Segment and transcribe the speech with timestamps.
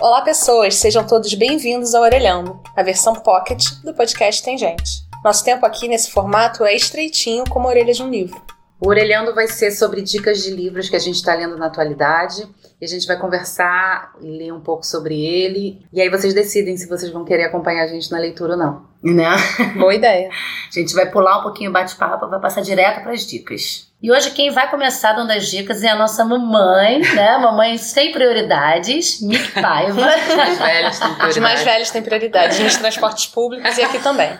[0.00, 5.04] Olá, pessoas, sejam todos bem-vindos ao Orelhando, a versão pocket do podcast Tem Gente.
[5.24, 8.40] Nosso tempo aqui nesse formato é estreitinho como a orelha de um livro.
[8.80, 12.48] O Orelhando vai ser sobre dicas de livros que a gente está lendo na atualidade.
[12.80, 15.84] E a gente vai conversar e ler um pouco sobre ele.
[15.92, 18.87] E aí vocês decidem se vocês vão querer acompanhar a gente na leitura ou não.
[19.02, 19.28] Né?
[19.76, 20.28] Boa ideia.
[20.30, 23.86] A gente vai pular um pouquinho o bate-papo, vai passar direto para as dicas.
[24.00, 27.36] E hoje quem vai começar dando as dicas é a nossa mamãe, né?
[27.38, 30.00] Mamãe sem prioridades, Mick Paiva.
[30.28, 31.40] Os mais velhos têm Os prioridade.
[31.40, 34.30] mais velhos têm prioridade nos transportes públicos e aqui também.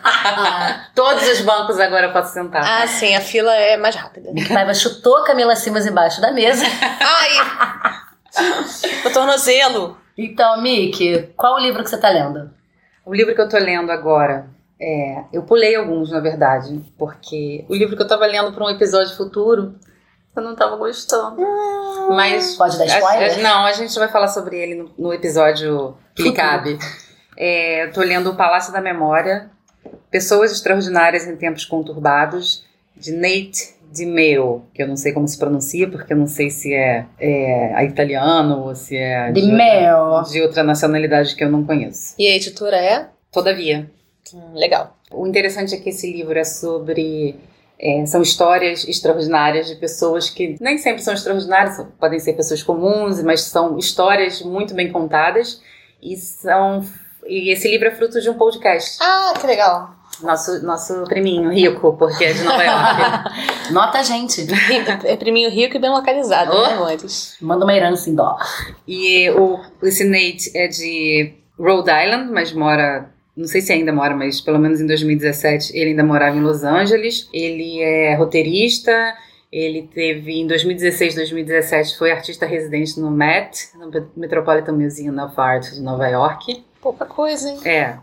[0.95, 2.63] Todos os bancos agora eu posso sentar.
[2.63, 4.31] Ah, sim, a fila é mais rápida.
[4.31, 6.65] Mick Paiva chutou a Camila Simas embaixo da mesa.
[6.65, 7.99] Ai!
[9.03, 9.97] O tornozelo.
[10.17, 12.51] Então, Mick, qual o livro que você tá lendo?
[13.09, 14.47] O livro que eu tô lendo agora
[14.79, 15.23] é.
[15.33, 19.15] Eu pulei alguns, na verdade, porque o livro que eu tava lendo para um episódio
[19.17, 19.75] futuro,
[20.35, 21.41] eu não tava gostando.
[22.09, 22.55] Mas.
[22.55, 23.31] Pode dar spoiler?
[23.31, 26.77] A- a- não, a gente vai falar sobre ele no, no episódio que lhe cabe.
[27.35, 29.49] É, eu tô lendo O Palácio da Memória,
[30.11, 35.89] Pessoas Extraordinárias em Tempos Conturbados, de Nate DiMeo, que eu não sei como se pronuncia,
[35.89, 39.97] porque eu não sei se é, é italiano ou se é de DiMeo.
[39.97, 42.13] outra, de outra nacionalidade que eu não conheço.
[42.17, 43.07] E a editora é?
[43.31, 43.89] Todavia,
[44.33, 44.95] Hum, legal.
[45.11, 47.35] o interessante é que esse livro é sobre.
[47.79, 53.23] é, são histórias extraordinárias de pessoas que nem sempre são extraordinárias, podem ser pessoas comuns,
[53.23, 55.61] mas são histórias muito bem contadas.
[56.01, 56.85] E são.
[57.25, 58.97] E esse livro é fruto de um podcast.
[59.01, 59.91] Ah, que legal.
[60.21, 63.71] Nosso, nosso priminho rico, porque é de Nova York.
[63.71, 64.45] Nota a gente.
[65.05, 66.67] É priminho rico e bem localizado, Oh.
[66.67, 67.35] né, amores?
[67.41, 68.45] Manda uma herança em dólar.
[68.87, 73.09] e o, esse Nate é de Rhode Island, mas mora.
[73.35, 76.63] Não sei se ainda mora, mas pelo menos em 2017 ele ainda morava em Los
[76.63, 77.29] Angeles.
[77.33, 78.91] Ele é roteirista.
[79.51, 85.71] Ele teve em 2016, 2017 foi artista residente no MET, no Metropolitan Museum of Art
[85.71, 86.63] de Nova York.
[86.81, 87.59] Pouca coisa, hein?
[87.65, 87.95] É.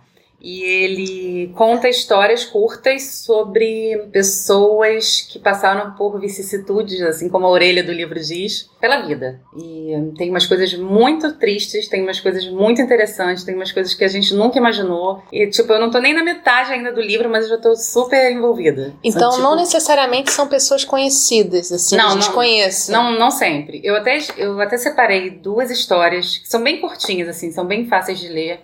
[0.49, 7.83] E ele conta histórias curtas sobre pessoas que passaram por vicissitudes, assim como a orelha
[7.83, 9.41] do livro diz, pela vida.
[9.59, 14.05] E tem umas coisas muito tristes, tem umas coisas muito interessantes, tem umas coisas que
[14.05, 15.21] a gente nunca imaginou.
[15.33, 17.75] E, tipo, eu não tô nem na metade ainda do livro, mas eu já tô
[17.75, 18.95] super envolvida.
[19.03, 22.35] Então, São, não tipo- necessariamente são pessoas conhecidas, assim, Não, a gente não.
[22.35, 22.93] conhece.
[22.93, 23.81] Não, não sempre.
[23.83, 28.21] Eu até, eu até separei duas histórias que são bem curtinhas, assim, são bem fáceis
[28.21, 28.61] de ler.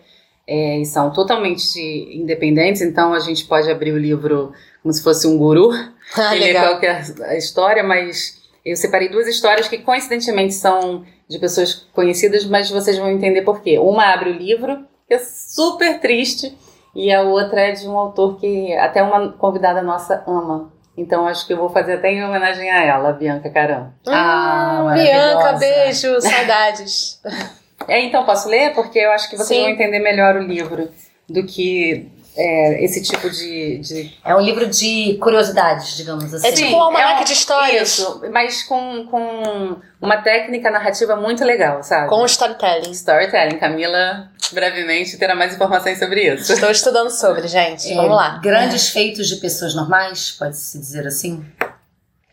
[0.46, 1.78] É, e são totalmente
[2.14, 5.70] independentes, então a gente pode abrir o livro como se fosse um guru
[6.16, 11.38] Ah, e ler qualquer a história, mas eu separei duas histórias que coincidentemente são de
[11.38, 13.78] pessoas conhecidas, mas vocês vão entender por quê.
[13.78, 16.56] Uma abre o livro, que é super triste,
[16.94, 20.72] e a outra é de um autor que até uma convidada nossa ama.
[20.96, 23.92] Então acho que eu vou fazer até em homenagem a ela, a Bianca Caram.
[24.06, 27.20] Ah, Hum, Bianca, beijo, saudades.
[27.88, 28.72] É, então posso ler?
[28.74, 29.60] Porque eu acho que vocês Sim.
[29.62, 30.90] vão entender melhor o livro
[31.28, 36.46] do que é, esse tipo de, de É um livro de curiosidades, digamos assim.
[36.46, 37.88] É tipo um almanaque é um- de histórias.
[37.98, 42.08] Isso, mas com, com uma técnica narrativa muito legal, sabe?
[42.08, 42.90] Com storytelling.
[42.92, 43.58] Storytelling.
[43.58, 46.52] Camila brevemente terá mais informações sobre isso.
[46.52, 47.90] Estou estudando sobre, gente.
[47.92, 48.38] É, Vamos lá.
[48.42, 51.44] Grandes feitos de pessoas normais, pode-se dizer assim?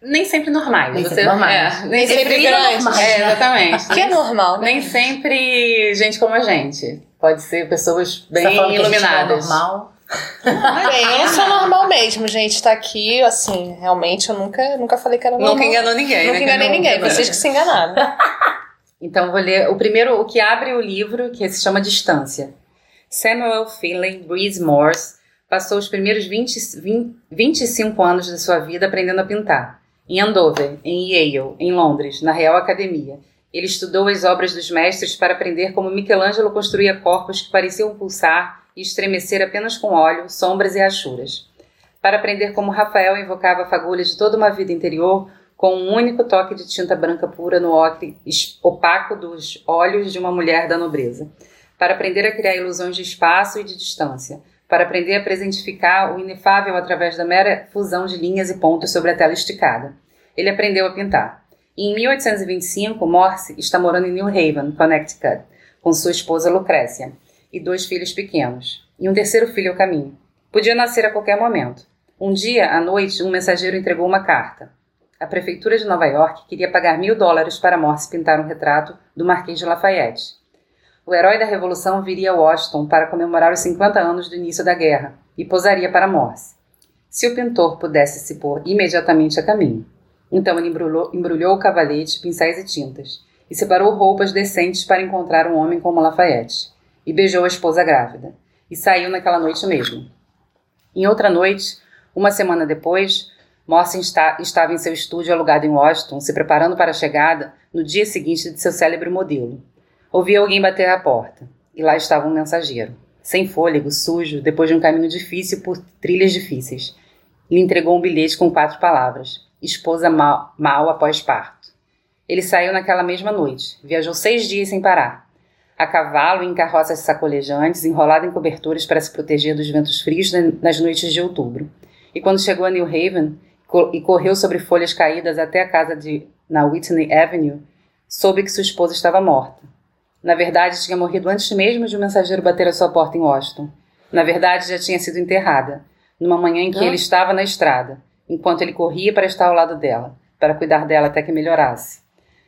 [0.02, 0.94] Nem sempre normais.
[0.94, 1.84] Nem você, sempre normais.
[1.84, 2.84] É, nem sempre sempre grandes.
[2.86, 3.00] normais.
[3.08, 3.88] É, exatamente.
[3.90, 4.66] Que é normal, né?
[4.66, 7.02] Nem sempre gente como a gente.
[7.20, 9.50] Pode ser pessoas Você tá bem falando que a é iluminadas.
[9.50, 9.94] normal?
[10.44, 12.64] Bem, eu sou normal mesmo, gente.
[12.64, 15.54] Tá aqui, assim, realmente eu nunca, nunca falei que era normal.
[15.56, 16.44] Nunca enganou ninguém, Nunca né?
[16.44, 17.10] enganei Nunca, ninguém, né?
[17.10, 17.96] vocês que se enganaram.
[19.02, 22.54] Então, eu vou ler o primeiro, o que abre o livro, que se chama Distância.
[23.10, 25.16] Samuel Finley Breeze Morse
[25.50, 29.80] passou os primeiros 20, 20, 25 anos de sua vida aprendendo a pintar.
[30.10, 33.20] Em Andover, em Yale, em Londres, na Real Academia.
[33.54, 38.64] Ele estudou as obras dos mestres para aprender como Michelangelo construía corpos que pareciam pulsar
[38.76, 41.48] e estremecer apenas com óleo, sombras e rachuras.
[42.02, 46.24] Para aprender como Rafael invocava a fagulha de toda uma vida interior com um único
[46.24, 48.18] toque de tinta branca pura no ocre
[48.64, 51.30] opaco dos olhos de uma mulher da nobreza.
[51.78, 54.42] Para aprender a criar ilusões de espaço e de distância.
[54.70, 59.10] Para aprender a presentificar o inefável através da mera fusão de linhas e pontos sobre
[59.10, 59.96] a tela esticada.
[60.38, 61.44] Ele aprendeu a pintar.
[61.76, 65.42] E em 1825, Morse está morando em New Haven, Connecticut,
[65.82, 67.12] com sua esposa Lucrécia
[67.52, 70.16] e dois filhos pequenos, e um terceiro filho ao caminho.
[70.52, 71.88] Podia nascer a qualquer momento.
[72.20, 74.72] Um dia, à noite, um mensageiro entregou uma carta.
[75.20, 79.26] A prefeitura de Nova York queria pagar mil dólares para Morse pintar um retrato do
[79.26, 80.39] Marquês de Lafayette.
[81.10, 84.76] O herói da Revolução viria a Washington para comemorar os 50 anos do início da
[84.76, 86.54] guerra e posaria para Morse.
[87.10, 89.84] Se o pintor pudesse se pôr imediatamente a caminho.
[90.32, 93.26] Então ele embrulhou, embrulhou o cavalete, pincéis e tintas.
[93.50, 96.72] e separou roupas decentes para encontrar um homem como Lafayette.
[97.04, 98.32] E beijou a esposa grávida.
[98.70, 100.06] E saiu naquela noite mesmo.
[100.96, 101.80] Em outra noite,
[102.16, 103.32] uma semana depois,
[103.66, 107.84] Morrison está, estava em seu estúdio alugado em Washington, se preparando para a chegada, no
[107.84, 109.60] dia seguinte, de seu célebre modelo.
[110.12, 111.48] Ouviu alguém bater à porta.
[111.76, 112.96] E lá estava um mensageiro.
[113.22, 116.96] Sem fôlego, sujo, depois de um caminho difícil por trilhas difíceis.
[117.50, 121.70] Lhe entregou um bilhete com quatro palavras: Esposa mal, mal após parto.
[122.28, 123.78] Ele saiu naquela mesma noite.
[123.84, 125.30] Viajou seis dias sem parar.
[125.78, 130.32] A cavalo, em carroças sacolejantes, enrolado em coberturas para se proteger dos ventos frios
[130.62, 131.70] nas noites de outubro.
[132.14, 133.40] E quando chegou a New Haven
[133.94, 137.62] e correu sobre folhas caídas até a casa de, na Whitney Avenue,
[138.08, 139.62] soube que sua esposa estava morta.
[140.22, 143.22] Na verdade, tinha morrido antes mesmo de o um mensageiro bater a sua porta em
[143.22, 143.70] Washington.
[144.12, 145.82] Na verdade, já tinha sido enterrada,
[146.20, 149.78] numa manhã em que ele estava na estrada, enquanto ele corria para estar ao lado
[149.78, 152.02] dela, para cuidar dela até que melhorasse.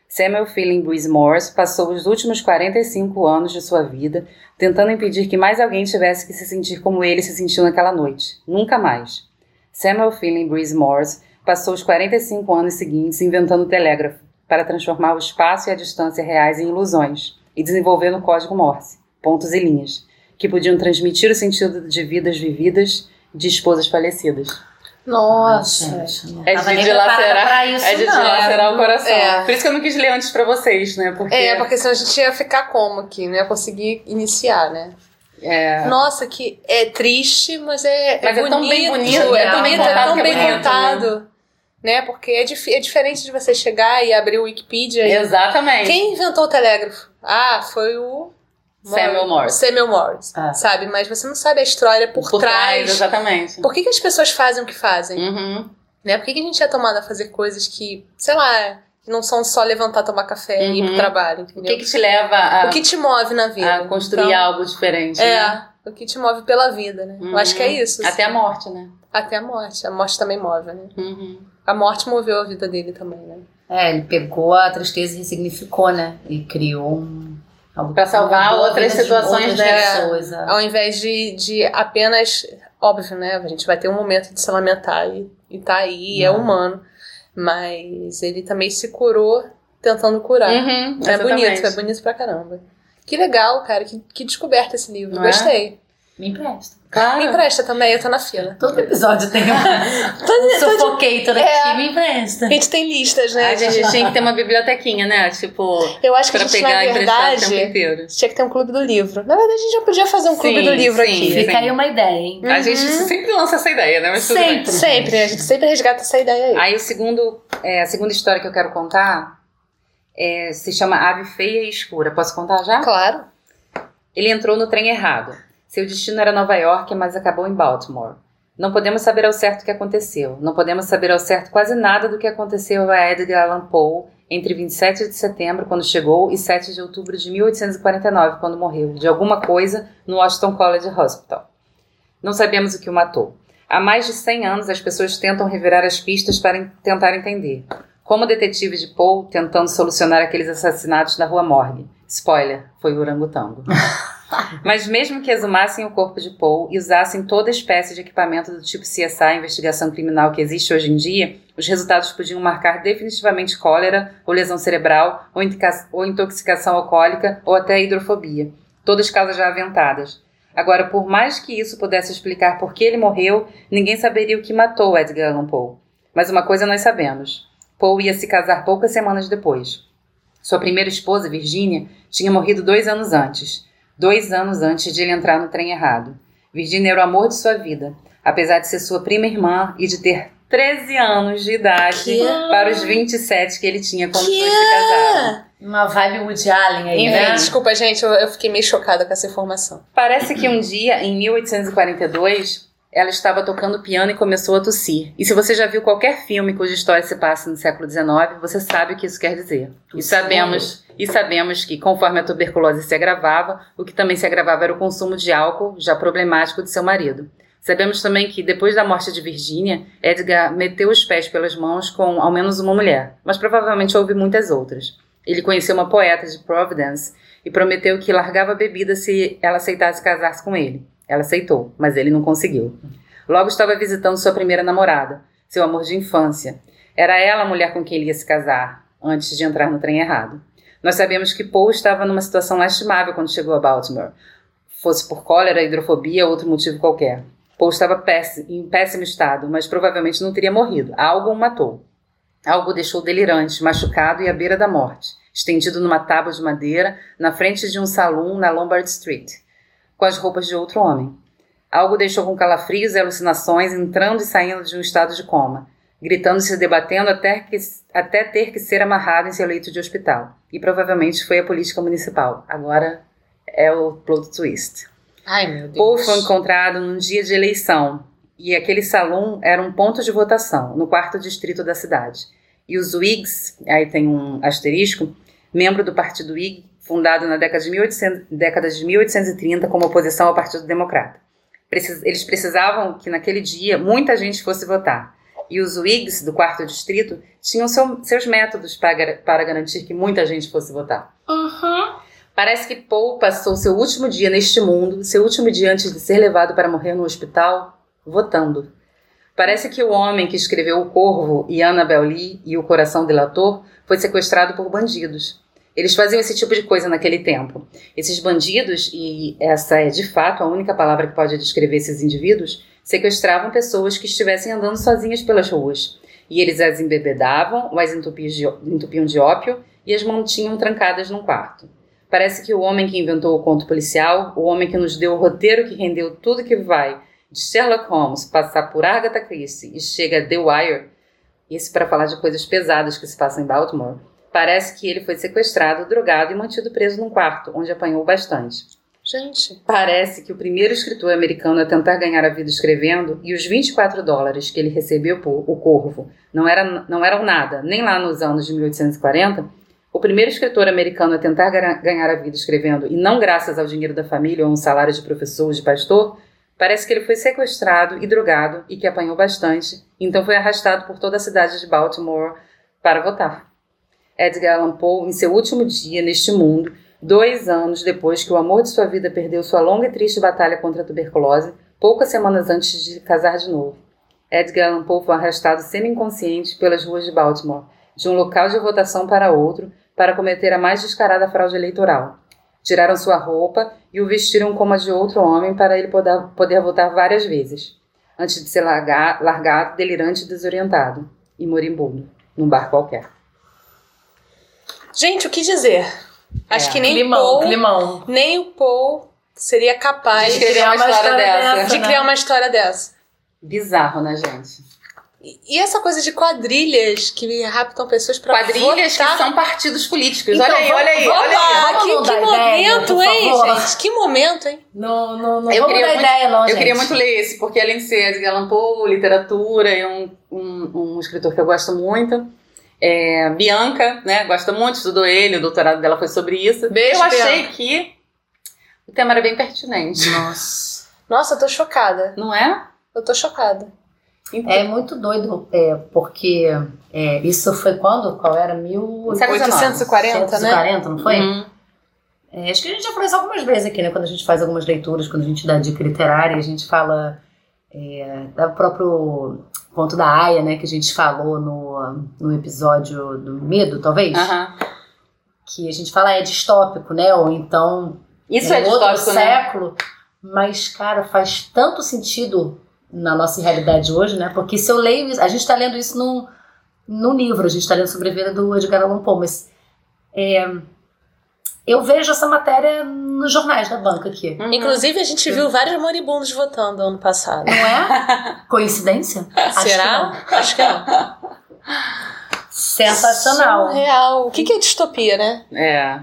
[0.10, 4.28] Samuel Feeling Breeze Morse passou os últimos 45 anos de sua vida
[4.58, 8.42] tentando impedir que mais alguém tivesse que se sentir como ele se sentiu naquela noite.
[8.46, 9.30] Nunca mais.
[9.72, 15.20] Samuel Feeling Breeze Morse passou os 45 anos seguintes inventando o telégrafo para transformar o
[15.20, 20.06] espaço e a distância reais em ilusões e desenvolvendo o código Morse, pontos e linhas,
[20.38, 24.60] que podiam transmitir o sentido de vidas vividas de esposas falecidas.
[25.06, 26.06] Nossa,
[26.46, 28.14] é de dilacerar, isso, é de não.
[28.22, 29.12] dilacerar o coração.
[29.12, 29.42] É.
[29.44, 31.12] Por isso que eu não quis ler antes pra vocês, né?
[31.18, 34.94] Porque É, porque senão a gente ia ficar como aqui, não ia conseguir iniciar, né?
[35.42, 39.64] é, Nossa, que é triste, mas é, Mas é tão bem bonito, é, é bonito,
[39.64, 41.28] bem é tão é bem bonito, contado.
[41.84, 42.04] Né?
[42.04, 45.88] Porque é, dif- é diferente de você chegar e abrir o Wikipedia e exatamente.
[45.88, 47.10] Quem inventou o telégrafo?
[47.24, 48.32] Ah, foi o
[48.84, 49.66] Samuel Morse.
[49.66, 50.54] Samuel Morse, Ah.
[50.54, 50.88] sabe?
[50.88, 52.90] Mas você não sabe a história por, Por trás, trás.
[52.90, 53.62] exatamente.
[53.62, 55.20] Por que, que as pessoas fazem o que fazem?
[55.20, 55.70] Uhum.
[56.04, 56.18] Né?
[56.18, 59.22] Por que, que a gente é tomado a fazer coisas que, sei lá, que não
[59.22, 60.98] são só levantar, tomar café e ir pro Uhum.
[60.98, 61.78] trabalho, O entendeu?
[61.78, 63.76] que, que te leva a, O que te move na vida?
[63.76, 65.22] a construir Então, algo diferente?
[65.22, 65.68] É, né?
[65.86, 67.18] o que te move pela vida, né?
[67.22, 67.74] Eu acho que é Uhum.
[67.74, 68.06] isso.
[68.08, 68.36] Até a assim.
[68.36, 68.90] morte, né?
[69.14, 69.86] Até a morte.
[69.86, 70.90] A morte também move, né?
[70.98, 71.40] Uhum.
[71.68, 73.38] A morte moveu a vida dele também, né?
[73.72, 76.18] É, ele pegou a tristeza e ressignificou, né?
[76.28, 77.38] E criou um.
[77.96, 80.02] que salvar outras vida de situações outras dela.
[80.02, 80.44] pessoas, é.
[80.50, 82.46] Ao invés de, de apenas.
[82.82, 83.36] Óbvio, né?
[83.36, 86.82] A gente vai ter um momento de se lamentar e, e tá aí, é humano.
[87.34, 89.46] Mas ele também se curou
[89.82, 90.52] tentando curar.
[90.52, 92.60] Uhum, é bonito, é bonito pra caramba.
[93.06, 93.86] Que legal, cara.
[93.86, 95.16] Que, que descoberta esse livro.
[95.16, 95.28] Não é?
[95.28, 95.80] Gostei.
[96.20, 96.81] Me empresta.
[96.92, 97.20] Claro.
[97.20, 98.58] Me empresta também, eu tô na fila.
[98.60, 99.54] Todo episódio tem uma
[100.22, 101.62] um suffocator É.
[101.62, 102.48] aqui, me empresta.
[102.48, 103.52] A gente tem listas, né?
[103.52, 105.30] A gente tinha que ter uma bibliotequinha, né?
[105.30, 108.08] Tipo, Eu acho que pra a gente, pegar na e emprestar o tempo verdade, inteiro.
[108.08, 109.24] tinha que ter um clube do livro.
[109.26, 111.12] Na verdade, a gente já podia fazer um clube Sim, do livro sim.
[111.12, 111.32] aqui.
[111.34, 112.42] Fica aí uma ideia, hein?
[112.46, 114.12] A gente sempre lança essa ideia, né?
[114.12, 114.24] Mas.
[114.24, 114.72] Sempre.
[114.72, 116.58] Sempre, a gente sempre resgata essa ideia aí.
[116.58, 119.40] Aí o segundo, é, a segunda história que eu quero contar
[120.18, 122.12] é, se chama Ave Feia e Escura.
[122.12, 122.82] Posso contar já?
[122.82, 123.24] Claro.
[124.14, 125.34] Ele entrou no trem errado.
[125.72, 128.16] Seu destino era Nova York, mas acabou em Baltimore.
[128.60, 130.38] Não podemos saber ao certo o que aconteceu.
[130.42, 134.54] Não podemos saber ao certo quase nada do que aconteceu a Edgar Allan Poe entre
[134.54, 139.40] 27 de setembro, quando chegou, e 7 de outubro de 1849, quando morreu, de alguma
[139.40, 141.50] coisa no Washington College Hospital.
[142.22, 143.38] Não sabemos o que o matou.
[143.70, 147.64] Há mais de 100 anos, as pessoas tentam revirar as pistas para en- tentar entender.
[148.04, 151.88] Como o detetive de Poe tentando solucionar aqueles assassinatos na Rua Morgue.
[152.12, 153.64] Spoiler, foi o orangotango.
[154.66, 158.62] Mas mesmo que exumassem o corpo de Poe e usassem toda espécie de equipamento do
[158.62, 164.14] tipo CSI, investigação criminal que existe hoje em dia, os resultados podiam marcar definitivamente cólera,
[164.26, 165.42] ou lesão cerebral, ou,
[165.94, 168.52] ou intoxicação alcoólica, ou até hidrofobia.
[168.84, 170.22] Todas causas já aventadas.
[170.54, 174.52] Agora, por mais que isso pudesse explicar por que ele morreu, ninguém saberia o que
[174.52, 175.78] matou Edgar Allan Poe.
[176.14, 177.50] Mas uma coisa nós sabemos.
[177.80, 179.90] Poe ia se casar poucas semanas depois.
[180.42, 183.66] Sua primeira esposa, Virginia, tinha morrido dois anos antes.
[183.98, 186.18] Dois anos antes de ele entrar no trem errado.
[186.54, 187.94] Virginia era o amor de sua vida,
[188.24, 192.20] apesar de ser sua prima irmã e de ter 13 anos de idade Que?
[192.50, 194.32] para os 27 que ele tinha quando Que?
[194.32, 195.44] os dois se casaram.
[195.62, 197.32] Uma vibe Woody Allen aí, Enfim, né?
[197.36, 199.84] Desculpa, gente, eu, eu fiquei meio chocada com essa informação.
[199.94, 205.14] Parece que um dia, em 1842, ela estava tocando piano e começou a tossir.
[205.18, 208.60] E se você já viu qualquer filme cuja história se passa no século XIX, você
[208.60, 209.72] sabe o que isso quer dizer.
[209.96, 214.66] E sabemos, e sabemos que, conforme a tuberculose se agravava, o que também se agravava
[214.66, 217.30] era o consumo de álcool, já problemático de seu marido.
[217.62, 222.20] Sabemos também que, depois da morte de Virginia, Edgar meteu os pés pelas mãos com
[222.20, 224.98] ao menos uma mulher, mas provavelmente houve muitas outras.
[225.26, 227.14] Ele conheceu uma poeta de Providence
[227.46, 230.86] e prometeu que largava a bebida se ela aceitasse casar-se com ele.
[231.12, 232.74] Ela aceitou, mas ele não conseguiu.
[233.28, 236.62] Logo estava visitando sua primeira namorada, seu amor de infância.
[236.96, 240.00] Era ela a mulher com quem ele ia se casar, antes de entrar no trem
[240.00, 240.42] errado.
[240.82, 244.12] Nós sabemos que Paul estava numa situação lastimável quando chegou a Baltimore,
[244.82, 247.26] fosse por cólera, hidrofobia ou outro motivo qualquer.
[247.60, 248.02] Paul estava
[248.48, 250.94] em péssimo estado, mas provavelmente não teria morrido.
[250.96, 251.86] Algo o matou.
[252.46, 256.98] Algo o deixou delirante, machucado e à beira da morte, estendido numa tábua de madeira
[257.20, 259.30] na frente de um salão na Lombard Street,
[260.02, 261.16] com as roupas de outro homem.
[261.72, 265.70] Algo deixou com calafrios e alucinações, entrando e saindo de um estado de coma,
[266.02, 267.56] gritando e se debatendo até, que,
[267.94, 270.36] até ter que ser amarrado em seu leito de hospital.
[270.52, 272.44] E provavelmente foi a política municipal.
[272.50, 273.04] Agora
[273.48, 274.88] é o plot twist.
[275.24, 275.78] Ai, meu Deus.
[275.78, 278.04] Paul foi encontrado num dia de eleição
[278.40, 282.26] e aquele salão era um ponto de votação no quarto distrito da cidade.
[282.68, 285.16] E os Whigs, aí tem um asterisco,
[285.54, 290.36] membro do Partido Whig, fundado na década de, 1800, década de 1830 como oposição ao
[290.36, 291.22] Partido Democrata.
[291.70, 295.16] Precis, eles precisavam que naquele dia muita gente fosse votar.
[295.50, 300.26] E os Whigs do quarto distrito tinham seu, seus métodos para, para garantir que muita
[300.26, 301.16] gente fosse votar.
[301.30, 301.96] Uhum.
[302.36, 306.18] Parece que Paul passou seu último dia neste mundo, seu último dia antes de ser
[306.18, 308.70] levado para morrer no hospital, votando.
[309.34, 313.64] Parece que o homem que escreveu O Corvo e Annabel Lee e O Coração Delator
[313.86, 315.42] foi sequestrado por bandidos.
[315.76, 317.66] Eles faziam esse tipo de coisa naquele tempo.
[317.96, 322.66] Esses bandidos, e essa é de fato a única palavra que pode descrever esses indivíduos,
[322.84, 326.00] sequestravam pessoas que estivessem andando sozinhas pelas ruas.
[326.30, 331.70] E eles as embebedavam, ou as entupiam de ópio e as mantinham trancadas num quarto.
[332.10, 335.18] Parece que o homem que inventou o conto policial, o homem que nos deu o
[335.18, 337.02] roteiro que rendeu tudo que vai
[337.32, 340.90] de Sherlock Holmes passar por Agatha Christie e chega a The Wire,
[341.50, 343.98] isso para falar de coisas pesadas que se passam em Baltimore,
[344.32, 348.80] parece que ele foi sequestrado, drogado e mantido preso num quarto, onde apanhou bastante.
[349.04, 349.62] Gente.
[349.66, 354.04] Parece que o primeiro escritor americano a tentar ganhar a vida escrevendo e os 24
[354.04, 358.22] dólares que ele recebeu por O Corvo não, era, não eram nada, nem lá nos
[358.22, 359.44] anos de 1840,
[359.92, 363.94] o primeiro escritor americano a tentar ganhar a vida escrevendo, e não graças ao dinheiro
[363.94, 366.18] da família ou um salário de professor ou de pastor,
[366.58, 370.98] parece que ele foi sequestrado e drogado e que apanhou bastante, então foi arrastado por
[370.98, 372.36] toda a cidade de Baltimore
[372.82, 373.51] para votar.
[374.22, 378.62] Edgar Allan Poe, em seu último dia neste mundo, dois anos depois que o amor
[378.62, 382.86] de sua vida perdeu sua longa e triste batalha contra a tuberculose, poucas semanas antes
[382.86, 383.76] de casar de novo.
[384.30, 389.08] Edgar Allan Poe foi arrastado semi-inconsciente pelas ruas de Baltimore, de um local de votação
[389.08, 392.20] para outro, para cometer a mais descarada fraude eleitoral.
[392.62, 396.62] Tiraram sua roupa e o vestiram como a de outro homem para ele poder, poder
[396.62, 397.76] votar várias vezes,
[398.20, 401.10] antes de ser largar, largado, delirante e desorientado,
[401.40, 403.21] e moribundo, num bar qualquer.
[404.94, 405.86] Gente, o que dizer?
[406.50, 406.72] Acho É.
[406.72, 408.04] que nem Climão, Paul, climão.
[408.08, 411.64] nem o Paul seria capaz De escrever uma história dessa.
[411.66, 411.86] de né?
[411.86, 412.92] criar uma história dessa.
[413.42, 414.72] Bizarro, né, gente?
[415.48, 419.12] E essa coisa de quadrilhas que raptam pessoas pra Quadrilhas votar.
[419.12, 420.34] que são partidos políticos.
[420.34, 421.82] Então, olha aí, vamos- olha aí, vamos olha aí.
[421.82, 423.78] Que, Vamos que ideia, momento, por hein, gente?
[423.78, 424.66] Que momento, hein?
[424.74, 426.58] Não, não, não Eu vamos queria dar muito- ideia, não, Eu gente.
[426.58, 430.96] queria muito ler esse, porque além de ser Edgar Allan Poe, literatura, é um, um,
[430.96, 432.26] um escritor que eu gosto muito.
[432.82, 436.68] É, Bianca, né, gosta muito, estudou ele, o doutorado dela foi sobre isso.
[436.70, 437.54] Beijo, eu achei Bianca.
[437.54, 437.96] que
[438.88, 440.90] o tema era bem pertinente, Nossa.
[441.08, 442.14] Nossa, eu tô chocada.
[442.18, 442.68] não é?
[442.96, 443.68] Eu tô chocada.
[444.34, 446.48] Então, É muito doido, é, porque
[446.92, 448.18] é, isso foi quando?
[448.18, 448.54] Qual era?
[448.54, 449.12] Mil...
[449.16, 449.54] Século XIX.
[449.54, 450.50] 840, né?
[450.50, 451.20] 840, não foi?
[451.20, 451.46] Hum,
[452.32, 453.92] É, acho que a gente já falou isso algumas vezes aqui, né?
[453.92, 457.22] Quando a gente faz algumas leituras, quando a gente dá dica literária, a gente fala
[457.74, 460.58] é, do próprio conto da Aya, né?
[460.58, 464.18] Que a gente falou no, no episódio do medo, talvez.
[464.18, 464.54] aham.
[465.54, 467.14] Que a gente fala é distópico, né?
[467.14, 467.98] Ou então
[468.30, 469.22] Isso é, outro distópico, né?
[469.22, 469.76] século.
[470.22, 472.62] Mas, cara, faz tanto sentido
[472.92, 474.30] na nossa realidade hoje, né?
[474.34, 476.28] Porque se eu leio isso, a gente está lendo isso num,
[476.88, 479.50] num livro, a gente está lendo sobre a vida do Edgar Allan Poe, mas
[480.14, 480.46] é,
[481.68, 484.38] eu vejo essa matéria nos jornais da banca aqui.
[484.40, 484.52] Uhum.
[484.54, 487.46] Inclusive, a gente viu vários moribundos votando ano passado.
[487.46, 488.42] Não é?
[488.50, 489.28] Coincidência?
[489.36, 489.84] Acho Será?
[489.84, 490.38] que não.
[490.40, 491.32] Acho que não.
[492.50, 493.68] Sensacional.
[493.68, 494.28] Surreal.
[494.28, 495.46] O que que é distopia, né?
[495.54, 496.00] É.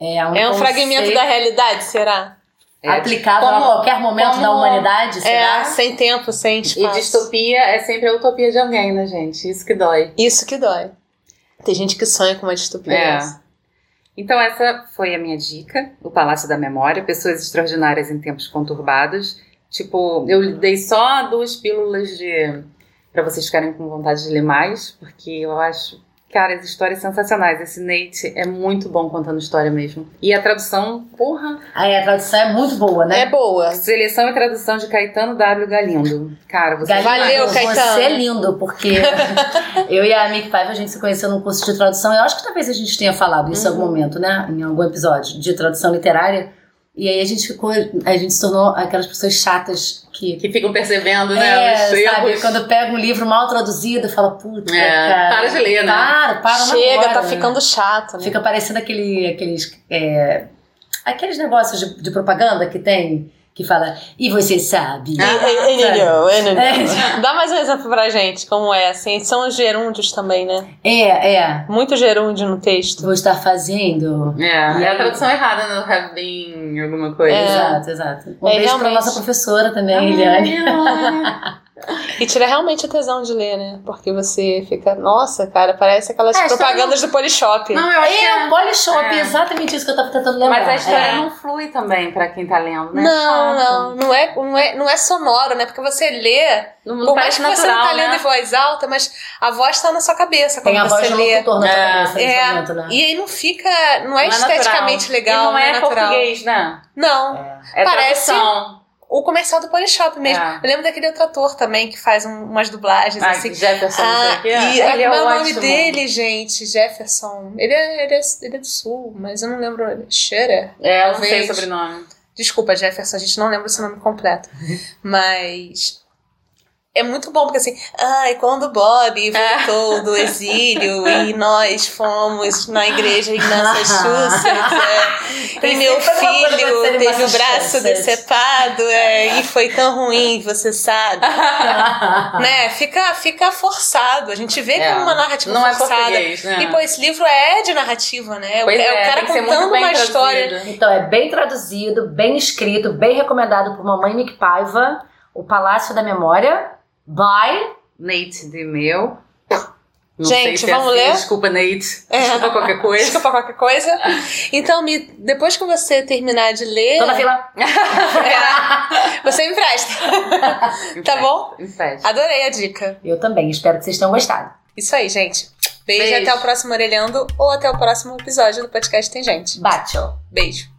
[0.00, 2.36] É um, É um fragmento da realidade, será?
[2.82, 2.88] é.
[2.88, 5.60] aplicável Como- a qualquer momento como- da humanidade, será?
[5.60, 6.94] É, sem tempo, sem E espaço.
[6.98, 9.50] distopia é sempre a utopia de alguém, né, gente?
[9.50, 10.14] Isso que dói.
[10.16, 10.90] Isso que dói.
[11.62, 13.12] Tem gente que sonha com uma distopia É.
[13.16, 13.42] dessa.
[14.20, 19.40] Então essa foi a minha dica, o Palácio da Memória, pessoas extraordinárias em tempos conturbados.
[19.70, 22.62] Tipo, eu dei só duas pílulas de
[23.10, 27.60] para vocês ficarem com vontade de ler mais, porque eu acho Cara, as histórias sensacionais.
[27.60, 30.08] Esse Nate é muito bom contando história mesmo.
[30.22, 31.58] E a tradução, porra.
[31.74, 33.22] Aí a tradução é muito boa, né?
[33.22, 33.72] É boa.
[33.72, 35.66] Seleção e tradução de Caetano W.
[35.66, 36.38] Galindo.
[36.46, 37.94] Cara, você Galindo, Valeu, Caetano.
[37.94, 38.94] Você é lindo, porque
[39.90, 42.14] eu e a Mick Paiva, a gente se conheceu num curso de tradução.
[42.14, 44.46] Eu acho que talvez a gente tenha falado isso em algum momento, né?
[44.50, 46.52] Em algum episódio de tradução literária.
[47.00, 50.36] E aí a gente ficou, a gente se tornou aquelas pessoas chatas que.
[50.36, 51.72] que ficam percebendo, né?
[51.72, 55.28] É, os sabe, quando pega um livro mal traduzido, fala, puta, É, cara.
[55.34, 55.90] para de ler, né?
[55.90, 57.28] Para, para Chega, agora, tá né?
[57.30, 58.22] ficando chato, né?
[58.24, 59.80] Fica parecendo aquele, aqueles.
[59.88, 60.44] é,
[61.02, 65.10] aqueles negócios de, de propaganda que tem, que fala, e você sabe.
[65.10, 65.98] E- e- e- Sabe?
[65.98, 66.62] não, e- não.
[66.62, 67.20] É.
[67.20, 69.20] Dá mais um exemplo pra gente, como é, assim.
[69.20, 70.64] São os gerúndios também, né?
[70.82, 71.64] É, é.
[71.68, 73.02] Muito gerúndio no texto.
[73.02, 74.34] Vou estar fazendo.
[74.38, 74.44] É,
[74.80, 77.36] E é a tradução errada no have been alguma coisa.
[77.36, 77.44] É.
[77.44, 78.36] Exato, exato.
[78.40, 78.94] Um É, beijo pra realmente.
[78.94, 80.54] nossa professora também, Ai, Eliane.
[82.18, 83.80] E tira realmente a tesão de ler, né?
[83.84, 87.72] Porque você fica, nossa, cara, parece aquelas É, propagandas do Polishop.
[87.74, 88.48] Não, eu acho que É, o é.
[88.50, 89.18] Polishop, É.
[89.20, 90.60] exatamente isso que eu tava tentando lembrar.
[90.60, 91.14] Mas a história É.
[91.16, 93.02] não flui também pra quem tá lendo, né?
[93.02, 95.66] Não, não, não é, não, é, não é sonoro, né?
[95.66, 98.16] Porque você lê, Não, não por mais parece que você não natural, tá lendo né?
[98.16, 101.12] em voz alta, mas a voz tá na sua cabeça quando Tem a voz você
[101.12, 101.32] do lê.
[101.36, 101.92] locutor na tua É.
[101.92, 102.88] cabeça nesse É, momento, né?
[102.90, 103.68] e aí não fica,
[104.04, 105.12] não é Não esteticamente natural.
[105.12, 106.08] legal, E não é natural.
[106.08, 106.82] português, né?
[106.96, 107.60] Não, É.
[107.76, 108.79] É Parece- tradução.
[109.10, 110.42] O comercial do Polishop mesmo.
[110.42, 110.56] É.
[110.62, 113.52] Eu lembro daquele outro ator também que faz um- umas dublagens Ah, assim.
[113.52, 114.48] Jefferson, não sei Ah, o quê.
[114.48, 116.64] e Ele como é o nome dele, gente?
[116.64, 117.52] Jefferson.
[117.58, 119.84] Ele é, ele, é, ele é do sul, mas eu não lembro.
[120.08, 120.70] Scherer?
[120.80, 122.06] É, eu não sei o sobrenome.
[122.36, 124.48] Desculpa, Jefferson, a gente não lembra o seu nome completo.
[125.02, 126.00] Mas.
[126.92, 132.66] É muito bom, porque assim, ai, quando o Bob voltou do exílio e nós fomos
[132.66, 134.44] na igreja em Massachusetts,
[135.62, 141.20] é, e meu filho teve o braço decepado é, e foi tão ruim, você sabe.
[142.42, 142.70] né?
[142.70, 144.32] Fica, fica forçado.
[144.32, 144.90] A gente vê É.
[144.92, 146.00] como uma narrativa Não é forçada.
[146.02, 146.58] português, né?
[146.62, 148.64] E, pô, esse livro é de narrativa, né?
[148.64, 150.02] Pois é, é, o cara contando uma traduzido.
[150.06, 150.62] história.
[150.66, 156.02] Então, é bem traduzido, bem escrito, bem recomendado por Mamãe Nick Paiva, O Palácio da
[156.02, 157.78] Memória, by...
[157.98, 159.18] Nate de meu.
[160.18, 161.12] Não Gente, sei se é vamos assim, ler?
[161.12, 162.04] Desculpa, Nate.
[162.10, 162.20] É.
[162.20, 163.04] Desculpa qualquer coisa.
[163.04, 164.00] Desculpa qualquer coisa.
[164.52, 167.48] Então, me, depois que você terminar de ler, Tô na fila.
[167.56, 169.94] é, você me empresta.
[171.04, 171.54] tá bom?
[171.58, 172.06] Infeste.
[172.06, 172.98] Adorei a dica.
[173.04, 174.50] Eu também, espero que vocês tenham gostado.
[174.76, 175.50] Isso aí, gente.
[175.86, 176.22] Beijo, Beijo.
[176.22, 179.58] até o próximo Orelhando ou até o próximo episódio do podcast Tem Gente.
[179.60, 180.14] Bate, ó.
[180.30, 180.69] Beijo.